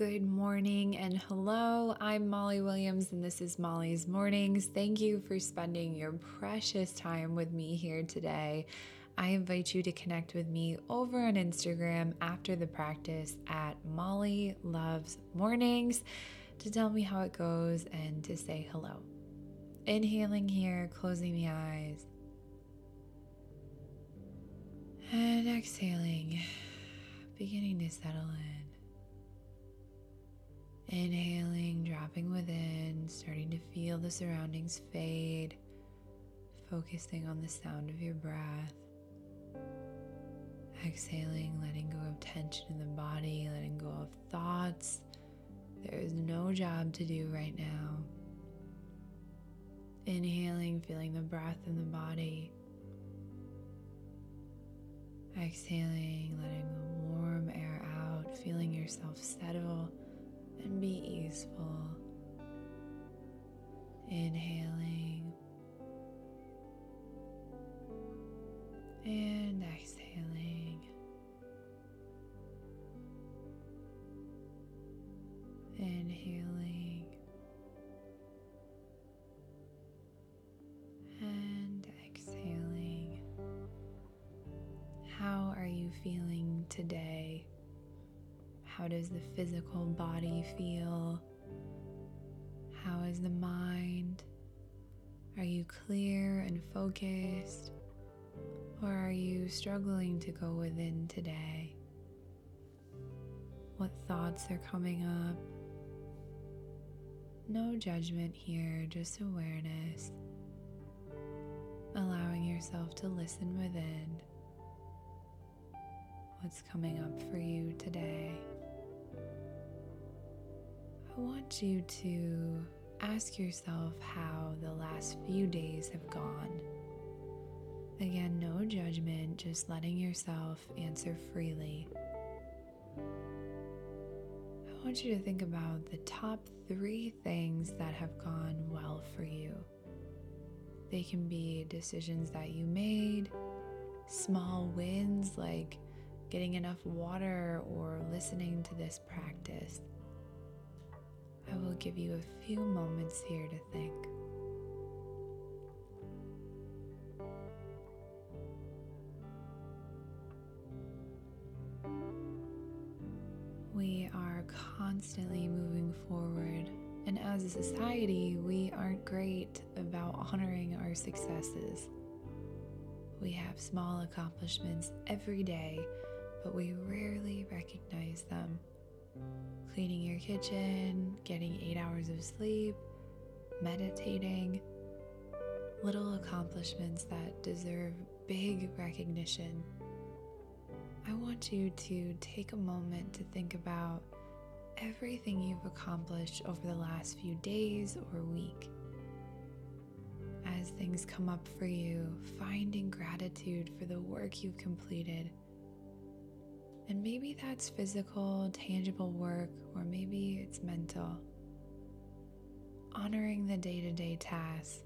Good 0.00 0.22
morning 0.22 0.96
and 0.96 1.18
hello. 1.28 1.94
I'm 2.00 2.26
Molly 2.26 2.62
Williams, 2.62 3.12
and 3.12 3.22
this 3.22 3.42
is 3.42 3.58
Molly's 3.58 4.08
Mornings. 4.08 4.64
Thank 4.64 4.98
you 4.98 5.20
for 5.20 5.38
spending 5.38 5.94
your 5.94 6.12
precious 6.12 6.94
time 6.94 7.34
with 7.34 7.52
me 7.52 7.76
here 7.76 8.02
today. 8.04 8.64
I 9.18 9.28
invite 9.28 9.74
you 9.74 9.82
to 9.82 9.92
connect 9.92 10.32
with 10.32 10.48
me 10.48 10.78
over 10.88 11.18
on 11.18 11.34
Instagram 11.34 12.14
after 12.22 12.56
the 12.56 12.66
practice 12.66 13.36
at 13.46 13.76
Molly 13.94 14.56
Loves 14.62 15.18
Mornings 15.34 16.02
to 16.60 16.70
tell 16.70 16.88
me 16.88 17.02
how 17.02 17.20
it 17.20 17.34
goes 17.34 17.84
and 17.92 18.24
to 18.24 18.38
say 18.38 18.66
hello. 18.72 19.02
Inhaling 19.84 20.48
here, 20.48 20.88
closing 20.94 21.34
the 21.34 21.48
eyes, 21.48 22.06
and 25.12 25.46
exhaling, 25.46 26.40
beginning 27.36 27.78
to 27.80 27.90
settle 27.90 28.30
in. 28.30 28.59
Inhaling, 30.90 31.84
dropping 31.84 32.32
within, 32.32 33.04
starting 33.08 33.50
to 33.50 33.58
feel 33.72 33.96
the 33.96 34.10
surroundings 34.10 34.82
fade, 34.92 35.54
focusing 36.68 37.28
on 37.28 37.40
the 37.40 37.48
sound 37.48 37.90
of 37.90 38.02
your 38.02 38.14
breath. 38.14 38.74
Exhaling, 40.84 41.60
letting 41.62 41.90
go 41.90 41.98
of 42.08 42.18
tension 42.20 42.66
in 42.70 42.78
the 42.78 42.84
body, 42.86 43.48
letting 43.52 43.78
go 43.78 43.88
of 43.88 44.08
thoughts 44.30 45.00
there 45.84 45.98
is 45.98 46.12
no 46.12 46.52
job 46.52 46.92
to 46.94 47.04
do 47.04 47.28
right 47.32 47.56
now. 47.56 47.96
Inhaling, 50.06 50.80
feeling 50.80 51.14
the 51.14 51.20
breath 51.20 51.58
in 51.66 51.76
the 51.76 51.82
body. 51.82 52.50
Exhaling, 55.40 56.38
letting 56.42 56.68
the 56.74 57.16
warm 57.16 57.50
air 57.54 57.82
out, 57.98 58.36
feeling 58.38 58.72
yourself 58.72 59.16
settle 59.22 59.90
and 60.64 60.80
be 60.80 61.26
easeful. 61.26 61.76
Inhaling 64.08 65.32
and 69.04 69.62
exhaling. 69.62 70.80
Inhaling 75.78 77.06
and 81.20 81.86
exhaling. 82.06 83.20
How 85.18 85.54
are 85.56 85.66
you 85.66 85.90
feeling 86.02 86.66
today? 86.68 87.46
How 88.80 88.88
does 88.88 89.10
the 89.10 89.20
physical 89.36 89.84
body 89.84 90.42
feel? 90.56 91.20
How 92.82 93.02
is 93.02 93.20
the 93.20 93.28
mind? 93.28 94.22
Are 95.36 95.44
you 95.44 95.66
clear 95.66 96.40
and 96.40 96.62
focused? 96.72 97.72
Or 98.82 98.90
are 98.90 99.10
you 99.10 99.48
struggling 99.48 100.18
to 100.20 100.30
go 100.30 100.52
within 100.52 101.06
today? 101.08 101.76
What 103.76 103.90
thoughts 104.08 104.46
are 104.50 104.60
coming 104.70 105.04
up? 105.04 105.36
No 107.48 107.76
judgment 107.76 108.34
here, 108.34 108.86
just 108.88 109.20
awareness. 109.20 110.10
Allowing 111.96 112.44
yourself 112.44 112.94
to 112.94 113.08
listen 113.08 113.58
within. 113.58 114.22
What's 116.40 116.62
coming 116.62 116.98
up 117.00 117.30
for 117.30 117.36
you 117.36 117.74
today? 117.74 118.40
I 121.20 121.22
want 121.22 121.60
you 121.62 121.82
to 121.82 122.66
ask 123.02 123.38
yourself 123.38 123.92
how 124.00 124.54
the 124.62 124.72
last 124.72 125.18
few 125.26 125.46
days 125.46 125.90
have 125.90 126.08
gone. 126.08 126.60
Again, 128.00 128.38
no 128.38 128.64
judgment, 128.64 129.36
just 129.36 129.68
letting 129.68 129.98
yourself 129.98 130.66
answer 130.78 131.14
freely 131.34 131.86
I 132.96 134.84
want 134.84 135.04
you 135.04 135.14
to 135.14 135.20
think 135.20 135.42
about 135.42 135.90
the 135.90 135.98
top 135.98 136.40
three 136.66 137.10
things 137.22 137.74
that 137.78 137.92
have 137.92 138.16
gone 138.24 138.56
well 138.70 139.02
for 139.14 139.22
you. 139.22 139.54
They 140.90 141.02
can 141.02 141.28
be 141.28 141.66
decisions 141.68 142.30
that 142.30 142.48
you 142.48 142.64
made, 142.64 143.30
small 144.06 144.72
wins 144.74 145.36
like 145.36 145.76
getting 146.30 146.54
enough 146.54 146.84
water 146.86 147.60
or 147.68 148.00
listening 148.10 148.62
to 148.62 148.74
this 148.74 149.00
practice. 149.06 149.82
I 151.52 151.56
will 151.56 151.74
give 151.74 151.98
you 151.98 152.14
a 152.14 152.46
few 152.46 152.58
moments 152.60 153.22
here 153.26 153.48
to 153.48 153.58
think. 153.72 153.92
We 163.74 164.10
are 164.14 164.44
constantly 164.76 165.48
moving 165.48 165.94
forward, 166.08 166.70
and 167.06 167.18
as 167.18 167.44
a 167.44 167.50
society, 167.50 168.36
we 168.36 168.72
aren't 168.76 169.04
great 169.04 169.60
about 169.76 170.14
honoring 170.32 170.76
our 170.82 170.94
successes. 170.94 171.88
We 173.20 173.32
have 173.32 173.58
small 173.60 174.00
accomplishments 174.00 174.92
every 175.06 175.42
day, 175.42 175.80
but 176.44 176.54
we 176.54 176.74
rarely 176.86 177.46
recognize 177.50 178.22
them. 178.22 178.58
Cleaning 179.74 180.02
your 180.02 180.18
kitchen, 180.18 181.16
getting 181.24 181.60
eight 181.62 181.76
hours 181.76 182.08
of 182.08 182.22
sleep, 182.22 182.74
meditating, 183.62 184.60
little 185.82 186.14
accomplishments 186.14 187.04
that 187.04 187.42
deserve 187.42 187.94
big 188.26 188.70
recognition. 188.76 189.62
I 191.08 191.14
want 191.14 191.52
you 191.52 191.70
to 191.70 192.14
take 192.20 192.52
a 192.52 192.56
moment 192.56 193.12
to 193.14 193.24
think 193.24 193.54
about 193.54 194.02
everything 194.76 195.42
you've 195.42 195.64
accomplished 195.64 196.42
over 196.46 196.60
the 196.66 196.74
last 196.74 197.18
few 197.18 197.34
days 197.36 197.96
or 198.12 198.22
week. 198.22 198.70
As 200.46 200.70
things 200.70 201.04
come 201.04 201.28
up 201.28 201.46
for 201.58 201.66
you, 201.66 202.06
finding 202.38 202.90
gratitude 202.90 203.70
for 203.78 203.84
the 203.84 204.00
work 204.00 204.42
you've 204.42 204.56
completed. 204.56 205.30
And 206.90 207.02
maybe 207.02 207.36
that's 207.40 207.70
physical, 207.70 208.50
tangible 208.52 209.12
work, 209.12 209.48
or 209.76 209.84
maybe 209.84 210.44
it's 210.44 210.60
mental. 210.62 211.16
Honoring 212.92 213.46
the 213.46 213.56
day 213.56 213.80
to 213.80 213.92
day 213.92 214.16
tasks, 214.20 214.82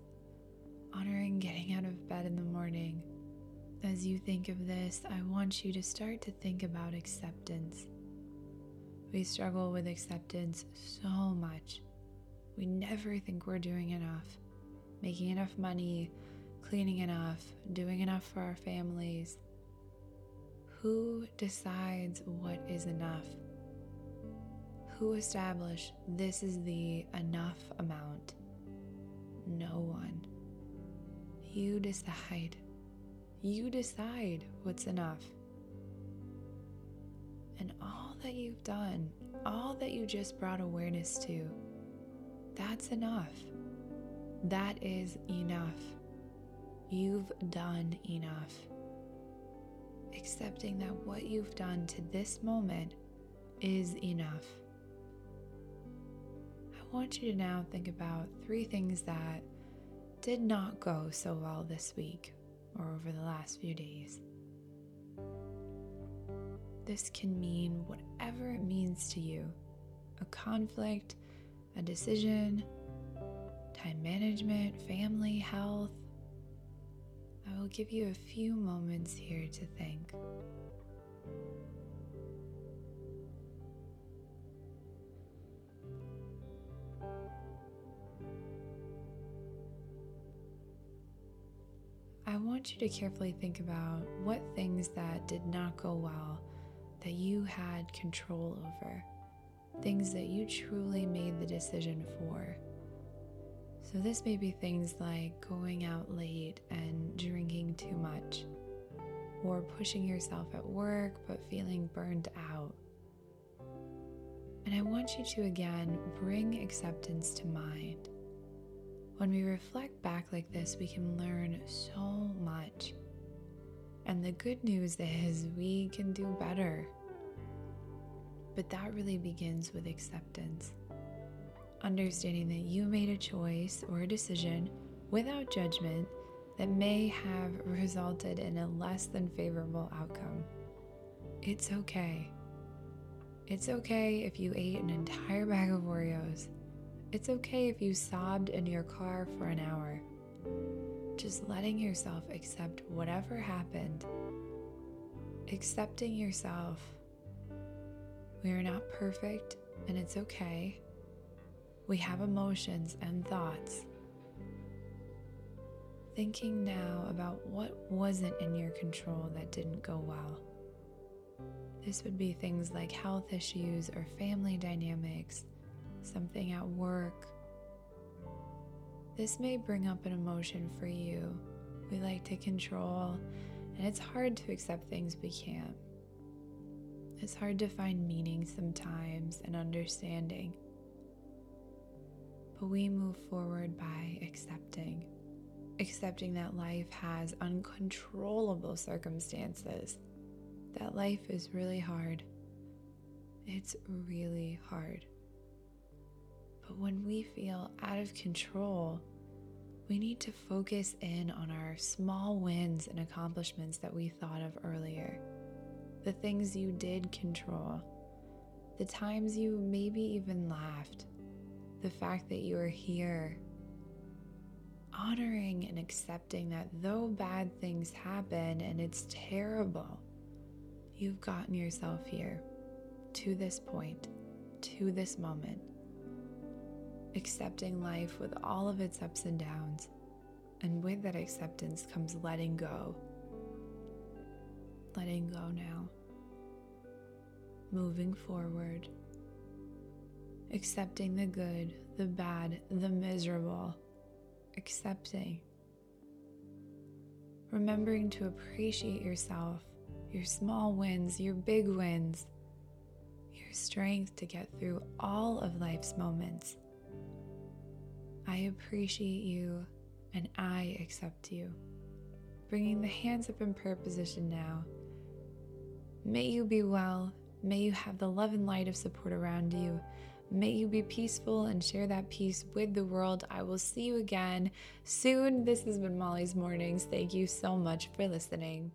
honoring 0.92 1.38
getting 1.38 1.72
out 1.72 1.84
of 1.84 2.06
bed 2.06 2.26
in 2.26 2.36
the 2.36 2.42
morning 2.42 3.02
as 3.82 4.06
you 4.06 4.18
think 4.18 4.48
of 4.48 4.66
this, 4.66 5.02
I 5.10 5.20
want 5.22 5.64
you 5.64 5.72
to 5.72 5.82
start 5.82 6.20
to 6.22 6.30
think 6.30 6.62
about 6.62 6.94
acceptance. 6.94 7.86
We 9.12 9.24
struggle 9.24 9.72
with 9.72 9.86
acceptance 9.86 10.64
so 10.74 11.08
much. 11.08 11.82
We 12.56 12.66
never 12.66 13.18
think 13.18 13.46
we're 13.46 13.58
doing 13.58 13.90
enough, 13.90 14.26
making 15.02 15.30
enough 15.30 15.56
money, 15.58 16.10
cleaning 16.62 16.98
enough, 16.98 17.42
doing 17.72 18.00
enough 18.00 18.24
for 18.24 18.40
our 18.40 18.56
families. 18.56 19.36
Who 20.84 21.26
decides 21.38 22.20
what 22.26 22.60
is 22.68 22.84
enough? 22.84 23.24
Who 24.98 25.14
established 25.14 25.94
this 26.06 26.42
is 26.42 26.62
the 26.62 27.06
enough 27.14 27.56
amount? 27.78 28.34
No 29.46 29.78
one. 29.78 30.26
You 31.50 31.80
decide. 31.80 32.56
You 33.40 33.70
decide 33.70 34.44
what's 34.62 34.84
enough. 34.84 35.22
And 37.58 37.72
all 37.80 38.14
that 38.22 38.34
you've 38.34 38.62
done, 38.62 39.08
all 39.46 39.78
that 39.80 39.92
you 39.92 40.04
just 40.04 40.38
brought 40.38 40.60
awareness 40.60 41.16
to, 41.20 41.48
that's 42.56 42.88
enough. 42.88 43.32
That 44.44 44.84
is 44.84 45.16
enough. 45.30 45.80
You've 46.90 47.32
done 47.48 47.96
enough. 48.06 48.52
Accepting 50.16 50.78
that 50.78 50.94
what 51.04 51.24
you've 51.24 51.54
done 51.54 51.86
to 51.88 52.00
this 52.12 52.40
moment 52.42 52.94
is 53.60 53.96
enough. 53.96 54.44
I 56.72 56.96
want 56.96 57.20
you 57.20 57.32
to 57.32 57.38
now 57.38 57.64
think 57.70 57.88
about 57.88 58.28
three 58.44 58.64
things 58.64 59.02
that 59.02 59.42
did 60.20 60.40
not 60.40 60.80
go 60.80 61.08
so 61.10 61.34
well 61.34 61.64
this 61.68 61.92
week 61.96 62.32
or 62.78 62.86
over 62.94 63.12
the 63.12 63.24
last 63.24 63.60
few 63.60 63.74
days. 63.74 64.20
This 66.84 67.10
can 67.12 67.40
mean 67.40 67.84
whatever 67.86 68.48
it 68.50 68.62
means 68.62 69.08
to 69.14 69.20
you 69.20 69.44
a 70.20 70.24
conflict, 70.26 71.16
a 71.76 71.82
decision, 71.82 72.62
time 73.74 74.02
management, 74.02 74.80
family, 74.86 75.38
health. 75.38 75.90
I 77.46 77.60
will 77.60 77.68
give 77.68 77.90
you 77.90 78.08
a 78.08 78.14
few 78.14 78.54
moments 78.54 79.14
here 79.14 79.46
to 79.52 79.66
think. 79.78 80.12
I 92.26 92.36
want 92.36 92.72
you 92.72 92.78
to 92.80 92.88
carefully 92.88 93.34
think 93.40 93.60
about 93.60 94.00
what 94.22 94.40
things 94.56 94.88
that 94.96 95.28
did 95.28 95.46
not 95.46 95.76
go 95.76 95.94
well 95.94 96.40
that 97.02 97.12
you 97.12 97.44
had 97.44 97.92
control 97.92 98.58
over, 98.58 99.04
things 99.82 100.12
that 100.14 100.26
you 100.26 100.46
truly 100.46 101.04
made 101.04 101.38
the 101.38 101.46
decision 101.46 102.04
for. 102.18 102.56
So, 103.94 104.00
this 104.00 104.24
may 104.24 104.36
be 104.36 104.50
things 104.50 104.96
like 104.98 105.48
going 105.48 105.84
out 105.84 106.12
late 106.16 106.58
and 106.68 107.16
drinking 107.16 107.76
too 107.76 107.94
much, 108.02 108.44
or 109.44 109.60
pushing 109.60 110.04
yourself 110.04 110.48
at 110.52 110.66
work 110.66 111.14
but 111.28 111.48
feeling 111.48 111.88
burned 111.94 112.26
out. 112.50 112.74
And 114.66 114.74
I 114.74 114.82
want 114.82 115.16
you 115.16 115.24
to 115.24 115.42
again 115.42 115.96
bring 116.20 116.60
acceptance 116.60 117.30
to 117.34 117.46
mind. 117.46 118.08
When 119.18 119.30
we 119.30 119.44
reflect 119.44 120.02
back 120.02 120.26
like 120.32 120.50
this, 120.50 120.76
we 120.80 120.88
can 120.88 121.16
learn 121.16 121.60
so 121.64 122.32
much. 122.42 122.94
And 124.06 124.24
the 124.24 124.32
good 124.32 124.64
news 124.64 124.96
is 124.98 125.46
we 125.56 125.88
can 125.90 126.12
do 126.12 126.36
better. 126.40 126.84
But 128.56 128.68
that 128.70 128.92
really 128.92 129.18
begins 129.18 129.72
with 129.72 129.86
acceptance. 129.86 130.72
Understanding 131.84 132.48
that 132.48 132.66
you 132.66 132.84
made 132.86 133.10
a 133.10 133.16
choice 133.16 133.84
or 133.88 134.00
a 134.00 134.08
decision 134.08 134.68
without 135.12 135.52
judgment 135.52 136.08
that 136.58 136.68
may 136.68 137.06
have 137.06 137.52
resulted 137.64 138.40
in 138.40 138.58
a 138.58 138.66
less 138.66 139.06
than 139.06 139.30
favorable 139.36 139.92
outcome. 139.96 140.42
It's 141.42 141.70
okay. 141.70 142.28
It's 143.46 143.68
okay 143.68 144.22
if 144.22 144.40
you 144.40 144.52
ate 144.56 144.80
an 144.80 144.90
entire 144.90 145.46
bag 145.46 145.70
of 145.70 145.82
Oreos 145.82 146.48
it's 147.14 147.28
okay 147.28 147.68
if 147.68 147.80
you 147.80 147.94
sobbed 147.94 148.48
in 148.48 148.66
your 148.66 148.82
car 148.82 149.28
for 149.38 149.46
an 149.46 149.60
hour. 149.60 150.00
Just 151.16 151.48
letting 151.48 151.78
yourself 151.78 152.24
accept 152.28 152.82
whatever 152.88 153.36
happened. 153.36 154.04
Accepting 155.52 156.16
yourself. 156.16 156.80
We 158.42 158.50
are 158.50 158.64
not 158.64 158.82
perfect, 158.90 159.58
and 159.86 159.96
it's 159.96 160.16
okay. 160.16 160.80
We 161.86 161.96
have 161.98 162.20
emotions 162.20 162.96
and 163.02 163.26
thoughts. 163.26 163.84
Thinking 166.16 166.64
now 166.64 167.06
about 167.10 167.44
what 167.46 167.76
wasn't 167.90 168.40
in 168.40 168.54
your 168.54 168.70
control 168.70 169.30
that 169.34 169.52
didn't 169.52 169.82
go 169.82 169.98
well. 169.98 170.40
This 171.84 172.04
would 172.04 172.16
be 172.16 172.32
things 172.32 172.70
like 172.70 172.90
health 172.90 173.32
issues 173.32 173.90
or 173.90 174.06
family 174.18 174.56
dynamics 174.56 175.44
something 176.02 176.52
at 176.52 176.66
work. 176.66 177.26
This 179.16 179.38
may 179.40 179.56
bring 179.56 179.88
up 179.88 180.04
an 180.06 180.12
emotion 180.12 180.70
for 180.78 180.86
you. 180.86 181.38
We 181.90 181.98
like 181.98 182.24
to 182.24 182.36
control, 182.36 183.18
and 183.76 183.86
it's 183.86 183.98
hard 183.98 184.36
to 184.38 184.52
accept 184.52 184.88
things 184.88 185.16
we 185.22 185.30
can't. 185.30 185.74
It's 187.20 187.34
hard 187.34 187.58
to 187.60 187.68
find 187.68 188.06
meaning 188.06 188.44
sometimes 188.44 189.40
and 189.44 189.56
understanding. 189.56 190.52
But 192.58 192.66
we 192.66 192.88
move 192.88 193.16
forward 193.28 193.76
by 193.76 194.18
accepting. 194.22 195.04
Accepting 195.80 196.34
that 196.34 196.56
life 196.56 196.90
has 196.90 197.34
uncontrollable 197.40 198.76
circumstances, 198.76 199.98
that 200.78 200.94
life 200.94 201.28
is 201.28 201.50
really 201.52 201.80
hard. 201.80 202.22
It's 203.46 203.74
really 204.08 204.60
hard. 204.68 205.04
But 206.66 206.78
when 206.78 207.04
we 207.04 207.24
feel 207.24 207.70
out 207.82 207.98
of 207.98 208.14
control, 208.14 209.00
we 209.88 209.98
need 209.98 210.20
to 210.20 210.32
focus 210.32 210.96
in 211.00 211.30
on 211.30 211.50
our 211.50 211.76
small 211.76 212.36
wins 212.36 212.86
and 212.86 213.00
accomplishments 213.00 213.78
that 213.78 213.92
we 213.92 214.08
thought 214.08 214.40
of 214.40 214.56
earlier. 214.64 215.18
The 216.04 216.12
things 216.12 216.56
you 216.56 216.72
did 216.72 217.12
control, 217.12 217.82
the 218.78 218.84
times 218.84 219.36
you 219.36 219.58
maybe 219.60 220.00
even 220.00 220.48
laughed, 220.48 221.06
the 221.84 221.90
fact 221.90 222.30
that 222.30 222.38
you 222.38 222.58
are 222.58 222.66
here. 222.66 223.36
Honoring 224.98 225.66
and 225.68 225.78
accepting 225.78 226.48
that 226.48 226.66
though 226.80 227.08
bad 227.08 227.60
things 227.60 227.92
happen 227.92 228.62
and 228.62 228.80
it's 228.80 229.06
terrible, 229.10 230.00
you've 230.96 231.20
gotten 231.20 231.52
yourself 231.52 232.06
here 232.06 232.40
to 233.12 233.34
this 233.34 233.60
point, 233.60 234.08
to 234.62 234.92
this 234.92 235.18
moment 235.18 235.60
accepting 237.16 237.82
life 237.82 238.18
with 238.18 238.34
all 238.42 238.68
of 238.68 238.80
its 238.80 239.02
ups 239.02 239.24
and 239.24 239.38
downs. 239.38 239.88
And 240.62 240.82
with 240.82 241.02
that 241.02 241.14
acceptance 241.14 241.86
comes 241.92 242.16
letting 242.22 242.56
go. 242.56 242.96
Letting 244.96 245.30
go 245.30 245.48
now. 245.54 245.88
Moving 247.70 248.14
forward. 248.14 248.88
Accepting 250.54 251.16
the 251.16 251.26
good, 251.26 251.74
the 251.98 252.06
bad, 252.06 252.60
the 252.70 252.88
miserable. 252.88 253.76
Accepting. 254.56 255.40
Remembering 257.50 258.08
to 258.10 258.26
appreciate 258.28 259.02
yourself, 259.02 259.62
your 260.10 260.24
small 260.24 260.72
wins, 260.72 261.20
your 261.20 261.34
big 261.34 261.68
wins, 261.68 262.26
your 263.32 263.52
strength 263.52 264.16
to 264.16 264.26
get 264.26 264.48
through 264.58 264.82
all 264.98 265.40
of 265.40 265.60
life's 265.60 265.94
moments 265.98 266.56
I 268.26 268.36
appreciate 268.48 269.24
you 269.24 269.66
and 270.14 270.28
I 270.38 270.76
accept 270.80 271.30
you. 271.30 271.52
Bringing 272.48 272.80
the 272.80 272.88
hands 272.88 273.28
up 273.28 273.40
in 273.40 273.52
prayer 273.52 273.76
position 273.76 274.30
now. 274.30 274.64
May 276.04 276.24
you 276.24 276.44
be 276.44 276.62
well. 276.62 277.12
May 277.42 277.58
you 277.58 277.72
have 277.72 277.98
the 277.98 278.08
love 278.08 278.32
and 278.32 278.46
light 278.46 278.68
of 278.68 278.76
support 278.76 279.12
around 279.12 279.52
you. 279.52 279.80
May 280.34 280.50
you 280.50 280.66
be 280.66 280.82
peaceful 280.82 281.44
and 281.46 281.62
share 281.62 281.86
that 281.86 282.10
peace 282.10 282.44
with 282.54 282.74
the 282.74 282.84
world. 282.84 283.22
I 283.30 283.42
will 283.44 283.56
see 283.56 283.82
you 283.82 283.98
again 283.98 284.50
soon. 284.82 285.44
This 285.44 285.62
has 285.62 285.78
been 285.78 285.96
Molly's 285.96 286.34
Mornings. 286.34 286.88
Thank 286.90 287.14
you 287.14 287.28
so 287.28 287.56
much 287.56 287.88
for 287.94 288.08
listening. 288.08 288.72